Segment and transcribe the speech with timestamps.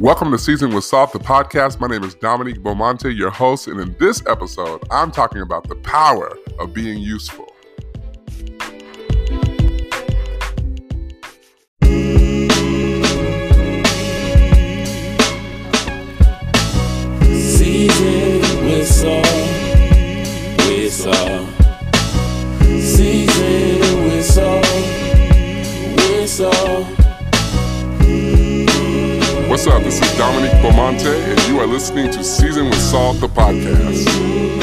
[0.00, 1.78] Welcome to Season with Salt, the podcast.
[1.78, 5.76] My name is Dominique Beaumonte, your host, and in this episode, I'm talking about the
[5.76, 7.46] power of being useful.
[17.30, 19.24] Season with salt,
[20.66, 21.48] with salt.
[22.82, 24.66] Season with salt,
[25.96, 27.03] with salt.
[29.54, 29.84] What's up?
[29.84, 34.53] This is Dominique Beaumonte, and you are listening to Season with Salt, the podcast.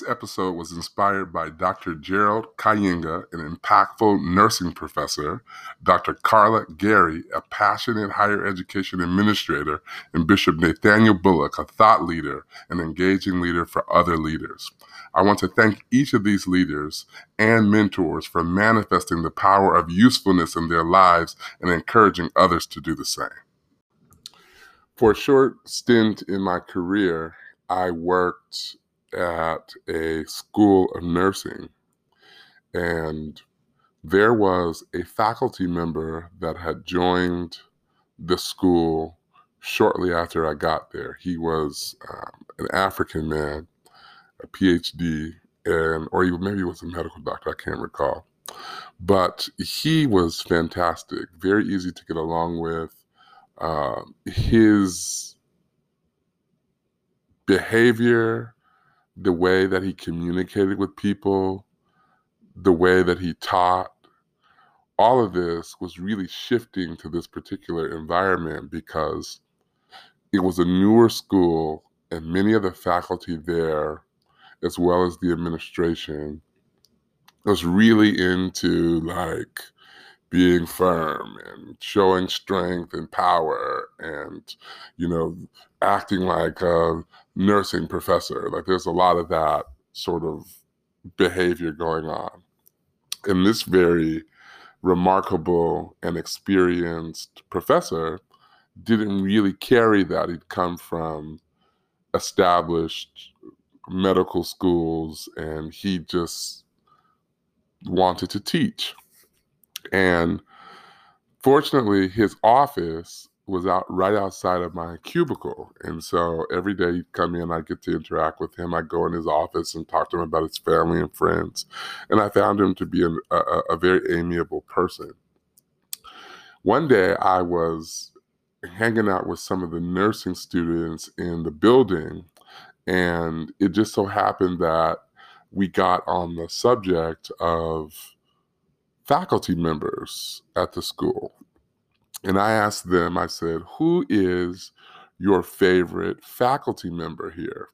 [0.00, 1.94] This episode was inspired by Dr.
[1.94, 5.42] Gerald Kayinga, an impactful nursing professor,
[5.82, 6.14] Dr.
[6.14, 9.82] Carla Gary, a passionate higher education administrator,
[10.14, 14.70] and Bishop Nathaniel Bullock, a thought leader and engaging leader for other leaders.
[15.12, 17.04] I want to thank each of these leaders
[17.38, 22.80] and mentors for manifesting the power of usefulness in their lives and encouraging others to
[22.80, 23.28] do the same.
[24.96, 27.34] For a short stint in my career,
[27.68, 28.76] I worked
[29.14, 31.68] at a school of nursing,
[32.74, 33.40] and
[34.02, 37.58] there was a faculty member that had joined
[38.18, 39.18] the school
[39.60, 41.18] shortly after I got there.
[41.20, 43.66] He was um, an African man,
[44.42, 45.32] a PhD,
[45.66, 47.50] and or maybe he was a medical doctor.
[47.50, 48.26] I can't recall,
[48.98, 52.94] but he was fantastic, very easy to get along with.
[53.58, 55.36] Uh, his
[57.44, 58.54] behavior
[59.16, 61.66] the way that he communicated with people,
[62.56, 63.90] the way that he taught,
[64.98, 69.40] all of this was really shifting to this particular environment because
[70.32, 74.02] it was a newer school and many of the faculty there,
[74.62, 76.42] as well as the administration,
[77.44, 79.60] was really into like
[80.30, 84.54] being firm and showing strength and power and
[84.96, 85.36] you know
[85.82, 87.02] acting like a
[87.36, 88.48] nursing professor.
[88.50, 90.46] Like there's a lot of that sort of
[91.16, 92.42] behavior going on.
[93.24, 94.22] And this very
[94.82, 98.18] remarkable and experienced professor
[98.82, 100.28] didn't really carry that.
[100.28, 101.40] He'd come from
[102.14, 103.32] established
[103.88, 106.64] medical schools and he just
[107.86, 108.94] wanted to teach
[109.92, 110.42] and
[111.40, 115.72] fortunately, his office was out right outside of my cubicle.
[115.82, 118.72] And so every day he'd come in, I'd get to interact with him.
[118.72, 121.66] I'd go in his office and talk to him about his family and friends.
[122.08, 125.12] And I found him to be a, a, a very amiable person.
[126.62, 128.12] One day I was
[128.76, 132.26] hanging out with some of the nursing students in the building,
[132.86, 134.98] and it just so happened that
[135.50, 138.14] we got on the subject of
[139.10, 141.34] faculty members at the school.
[142.22, 144.70] And I asked them, I said, who is
[145.18, 147.70] your favorite faculty member here?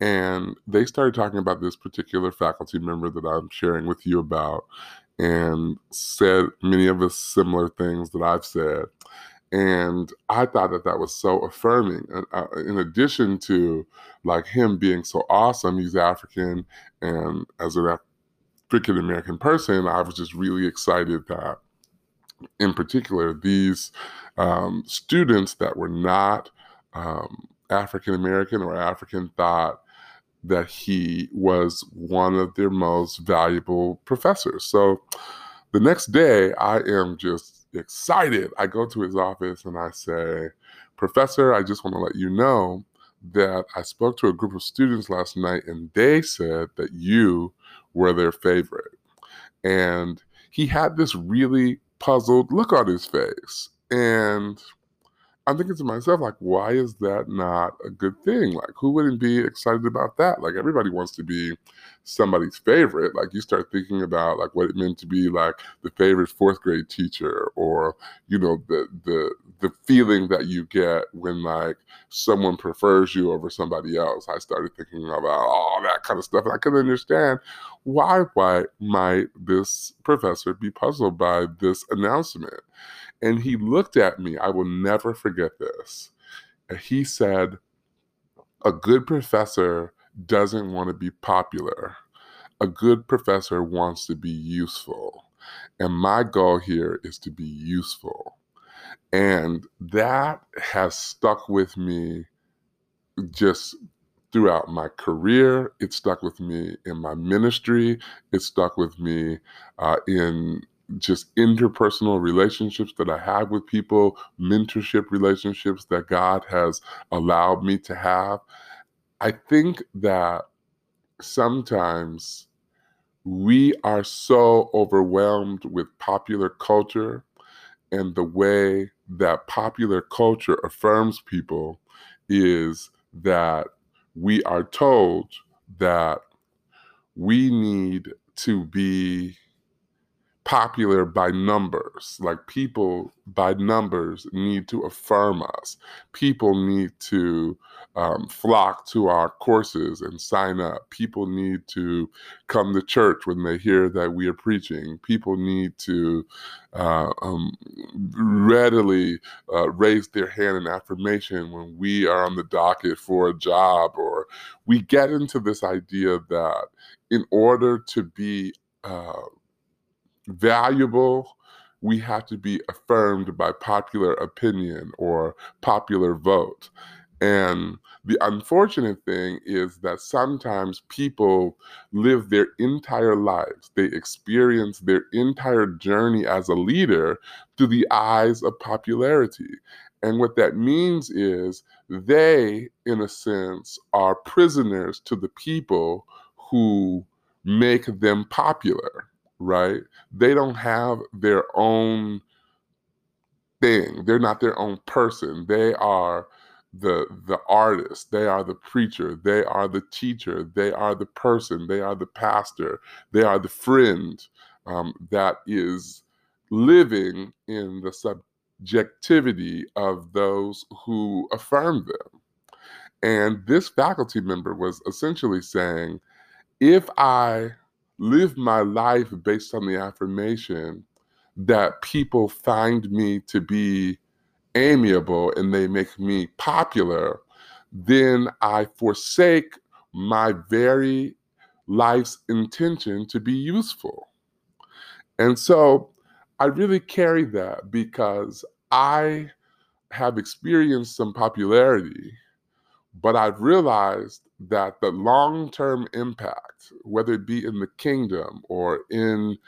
[0.00, 4.66] And they started talking about this particular faculty member that I'm sharing with you about
[5.18, 8.84] and said many of the similar things that I've said.
[9.50, 12.06] And I thought that that was so affirming.
[12.32, 13.84] Uh, in addition to
[14.22, 16.64] like him being so awesome, he's African,
[17.02, 17.98] and as an
[18.68, 21.58] African American person, I was just really excited that,
[22.58, 23.92] in particular, these
[24.36, 26.50] um, students that were not
[26.94, 29.80] um, African American or African thought
[30.42, 34.64] that he was one of their most valuable professors.
[34.64, 35.00] So
[35.72, 38.50] the next day, I am just excited.
[38.58, 40.48] I go to his office and I say,
[40.96, 42.84] Professor, I just want to let you know
[43.32, 47.52] that I spoke to a group of students last night and they said that you
[47.94, 48.98] were their favorite.
[49.62, 53.70] And he had this really puzzled look on his face.
[53.90, 54.62] And
[55.46, 58.52] I'm thinking to myself, like, why is that not a good thing?
[58.54, 60.40] Like, who wouldn't be excited about that?
[60.40, 61.52] Like, everybody wants to be
[62.04, 63.14] somebody's favorite.
[63.14, 66.62] Like, you start thinking about like what it meant to be like the favorite fourth
[66.62, 67.94] grade teacher, or
[68.28, 71.76] you know, the the the feeling that you get when like
[72.08, 74.26] someone prefers you over somebody else.
[74.28, 77.40] I started thinking about all that kind of stuff, and I couldn't understand
[77.82, 82.60] why why might this professor be puzzled by this announcement.
[83.24, 86.10] And he looked at me, I will never forget this.
[86.68, 87.56] And he said,
[88.66, 89.94] A good professor
[90.26, 91.96] doesn't want to be popular.
[92.60, 95.24] A good professor wants to be useful.
[95.80, 98.36] And my goal here is to be useful.
[99.10, 102.26] And that has stuck with me
[103.30, 103.74] just
[104.32, 105.72] throughout my career.
[105.80, 108.00] It stuck with me in my ministry.
[108.32, 109.38] It stuck with me
[109.78, 110.60] uh, in
[110.98, 116.80] just interpersonal relationships that I have with people, mentorship relationships that God has
[117.12, 118.40] allowed me to have.
[119.20, 120.42] I think that
[121.20, 122.48] sometimes
[123.24, 127.24] we are so overwhelmed with popular culture
[127.92, 131.80] and the way that popular culture affirms people
[132.28, 133.68] is that
[134.14, 135.30] we are told
[135.78, 136.18] that
[137.16, 139.36] we need to be
[140.44, 142.18] popular by numbers.
[142.20, 145.76] Like people by numbers need to affirm us.
[146.12, 147.56] People need to
[147.96, 150.90] um, flock to our courses and sign up.
[150.90, 152.10] People need to
[152.48, 154.98] come to church when they hear that we are preaching.
[154.98, 156.26] People need to
[156.74, 157.52] uh, um,
[158.16, 159.18] readily
[159.52, 163.92] uh, raise their hand in affirmation when we are on the docket for a job,
[163.96, 164.26] or
[164.66, 166.66] we get into this idea that
[167.10, 168.52] in order to be
[168.82, 169.12] uh,
[170.28, 171.36] valuable,
[171.80, 176.70] we have to be affirmed by popular opinion or popular vote.
[177.20, 181.56] And the unfortunate thing is that sometimes people
[181.92, 187.18] live their entire lives, they experience their entire journey as a leader
[187.56, 189.48] through the eyes of popularity.
[190.02, 196.06] And what that means is they, in a sense, are prisoners to the people
[196.36, 197.06] who
[197.44, 199.82] make them popular right?
[200.12, 202.20] They don't have their own
[203.60, 204.04] thing.
[204.04, 205.46] They're not their own person.
[205.48, 206.26] They are
[206.80, 211.66] the the artist, they are the preacher, they are the teacher, they are the person,
[211.66, 212.80] they are the pastor,
[213.12, 214.26] they are the friend
[214.66, 216.02] um, that is
[216.50, 222.20] living in the subjectivity of those who affirm them.
[223.02, 226.00] And this faculty member was essentially saying,
[226.60, 227.50] if I
[227.98, 230.84] live my life based on the affirmation
[231.36, 233.98] that people find me to be
[234.54, 237.20] amiable and they make me popular,
[237.72, 239.58] then I forsake
[239.92, 241.14] my very
[241.66, 244.08] life's intention to be useful.
[245.18, 245.90] And so
[246.40, 249.30] I really carry that because I
[249.90, 252.12] have experienced some popularity,
[253.00, 258.80] but I've realized that the long term impact, whether it be in the kingdom or
[258.90, 259.38] in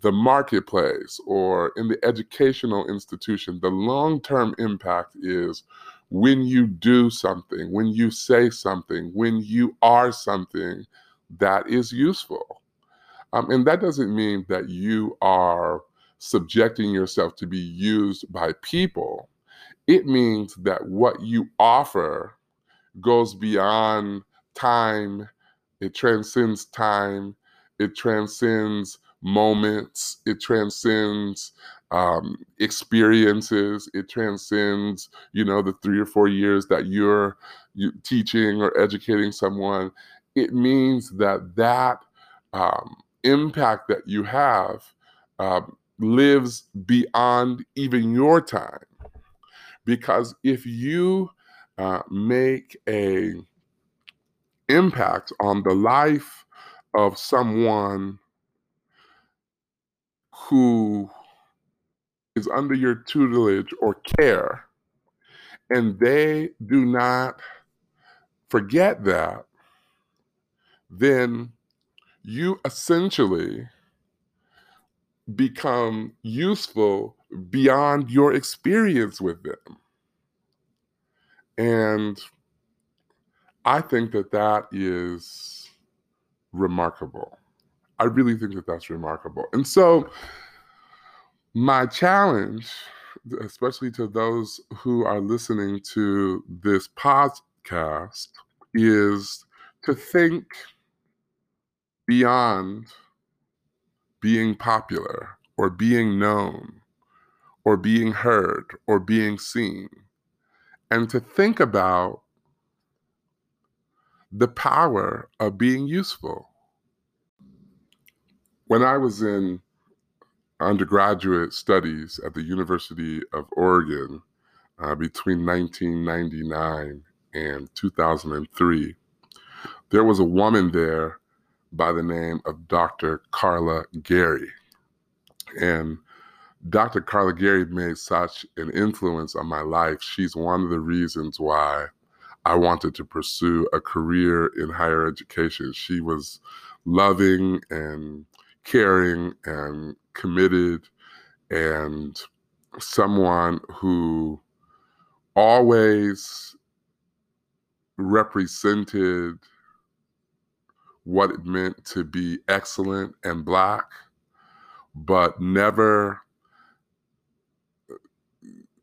[0.00, 5.64] the marketplace or in the educational institution, the long term impact is
[6.10, 10.84] when you do something, when you say something, when you are something
[11.38, 12.60] that is useful.
[13.32, 15.80] Um, and that doesn't mean that you are
[16.18, 19.28] subjecting yourself to be used by people.
[19.86, 22.36] It means that what you offer
[23.00, 24.22] goes beyond
[24.54, 25.28] time,
[25.80, 27.34] it transcends time,
[27.78, 31.52] it transcends moments, it transcends
[31.90, 37.36] um, experiences, it transcends, you know, the three or four years that you're
[37.74, 39.92] you, teaching or educating someone.
[40.34, 41.98] It means that that
[42.52, 44.82] um, impact that you have
[45.38, 45.60] uh,
[45.98, 48.86] lives beyond even your time.
[49.84, 51.30] Because if you
[51.78, 53.34] uh, make a
[54.68, 56.44] impact on the life
[56.94, 58.18] of someone
[60.34, 61.10] who
[62.34, 64.64] is under your tutelage or care,
[65.70, 67.40] and they do not
[68.48, 69.44] forget that,
[70.90, 71.52] then
[72.22, 73.68] you essentially
[75.34, 77.16] become useful
[77.50, 79.78] beyond your experience with them.
[81.56, 82.20] And
[83.64, 85.70] I think that that is
[86.52, 87.38] remarkable.
[87.98, 89.44] I really think that that's remarkable.
[89.52, 90.10] And so,
[91.54, 92.72] my challenge,
[93.40, 98.28] especially to those who are listening to this podcast,
[98.74, 99.44] is
[99.82, 100.46] to think
[102.06, 102.86] beyond
[104.20, 106.80] being popular or being known
[107.64, 109.88] or being heard or being seen,
[110.90, 112.21] and to think about
[114.32, 116.48] the power of being useful.
[118.66, 119.60] When I was in
[120.58, 124.22] undergraduate studies at the University of Oregon
[124.78, 127.02] uh, between 1999
[127.34, 128.94] and 2003,
[129.90, 131.18] there was a woman there
[131.72, 133.22] by the name of Dr.
[133.32, 134.48] Carla Gary.
[135.60, 135.98] And
[136.70, 137.02] Dr.
[137.02, 140.00] Carla Gary made such an influence on my life.
[140.00, 141.88] She's one of the reasons why
[142.44, 145.72] I wanted to pursue a career in higher education.
[145.72, 146.40] She was
[146.84, 148.26] loving and
[148.64, 150.88] caring and committed
[151.50, 152.20] and
[152.78, 154.40] someone who
[155.36, 156.56] always
[157.96, 159.38] represented
[161.04, 163.90] what it meant to be excellent and black,
[164.94, 166.20] but never
[167.90, 167.94] uh,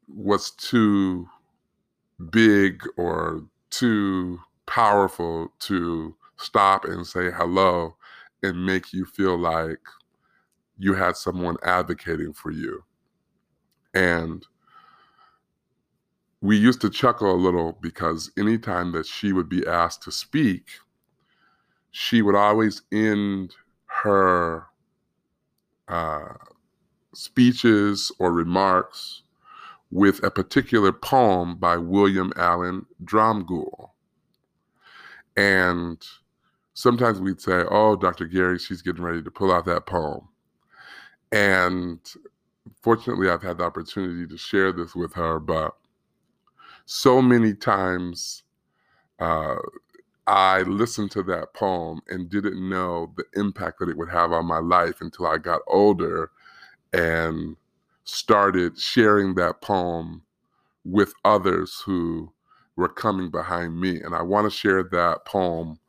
[0.07, 1.27] was too
[2.31, 7.95] big or too powerful to stop and say hello
[8.43, 9.79] and make you feel like
[10.77, 12.83] you had someone advocating for you.
[13.93, 14.45] And
[16.41, 20.69] we used to chuckle a little because anytime that she would be asked to speak,
[21.91, 24.67] she would always end her
[25.87, 26.35] uh,
[27.13, 29.23] speeches or remarks
[29.91, 33.89] with a particular poem by William Allen Dromgoole.
[35.35, 36.03] And
[36.73, 38.25] sometimes we'd say, Oh, Dr.
[38.25, 40.27] Gary, she's getting ready to pull out that poem.
[41.31, 41.99] And
[42.81, 45.75] fortunately, I've had the opportunity to share this with her, but
[46.85, 48.43] so many times
[49.19, 49.55] uh,
[50.25, 54.45] I listened to that poem and didn't know the impact that it would have on
[54.45, 56.31] my life until I got older
[56.93, 57.55] and
[58.09, 60.23] started sharing that poem
[60.83, 62.31] with others who
[62.75, 64.01] were coming behind me.
[64.01, 65.79] And I want to share that poem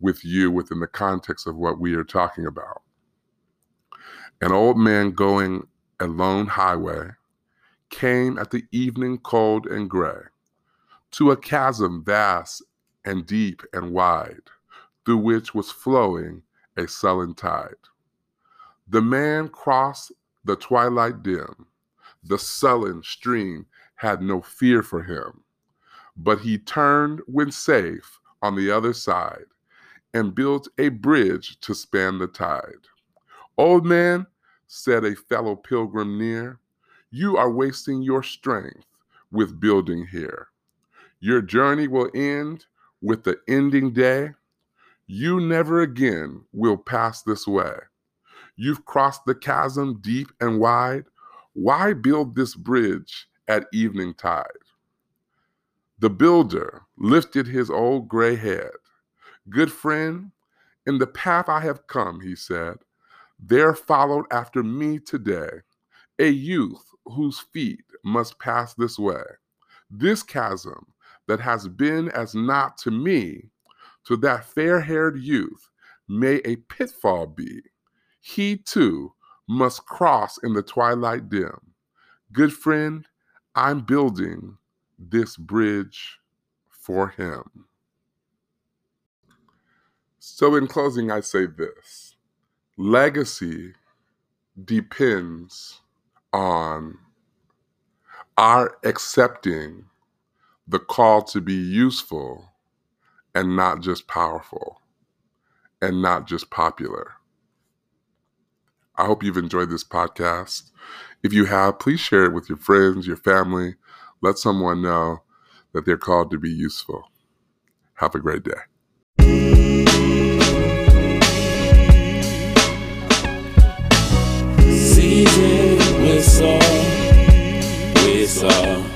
[0.00, 2.82] with you within the context of what we are talking about.
[4.40, 5.66] An old man going
[6.00, 7.10] a lone highway
[7.90, 10.22] came at the evening cold and gray
[11.12, 12.62] to a chasm vast
[13.04, 14.50] and deep and wide,
[15.04, 16.42] through which was flowing
[16.76, 17.74] a sullen tide.
[18.88, 20.12] The man crossed
[20.44, 21.66] the twilight dim.
[22.22, 25.42] The sullen stream had no fear for him,
[26.16, 29.46] but he turned when safe on the other side
[30.14, 32.88] and built a bridge to span the tide.
[33.58, 34.26] Old man,
[34.66, 36.58] said a fellow pilgrim near,
[37.10, 38.86] you are wasting your strength
[39.30, 40.48] with building here.
[41.20, 42.66] Your journey will end
[43.00, 44.30] with the ending day.
[45.06, 47.74] You never again will pass this way.
[48.56, 51.04] You've crossed the chasm deep and wide.
[51.54, 54.46] Why build this bridge at evening tide?
[55.98, 58.70] The builder lifted his old gray head.
[59.48, 60.30] Good friend,
[60.86, 62.76] in the path I have come, he said,
[63.38, 65.60] there followed after me today
[66.18, 69.22] a youth whose feet must pass this way.
[69.90, 70.86] This chasm
[71.26, 73.50] that has been as naught to me,
[74.06, 75.70] to that fair haired youth
[76.08, 77.62] may a pitfall be
[78.26, 79.12] he too
[79.46, 81.74] must cross in the twilight dim.
[82.32, 83.06] Good friend,
[83.54, 84.56] I'm building
[84.98, 86.20] this bridge
[86.70, 87.66] for him.
[90.18, 92.16] So, in closing, I say this
[92.78, 93.74] legacy
[94.64, 95.82] depends
[96.32, 96.96] on
[98.38, 99.84] our accepting
[100.66, 102.52] the call to be useful
[103.34, 104.80] and not just powerful
[105.82, 107.12] and not just popular.
[108.96, 110.70] I hope you've enjoyed this podcast.
[111.22, 113.74] If you have, please share it with your friends, your family.
[114.20, 115.22] Let someone know
[115.72, 117.10] that they're called to be useful.
[117.94, 118.52] Have a great day.
[124.68, 126.58] Season whistle,
[128.04, 128.93] whistle.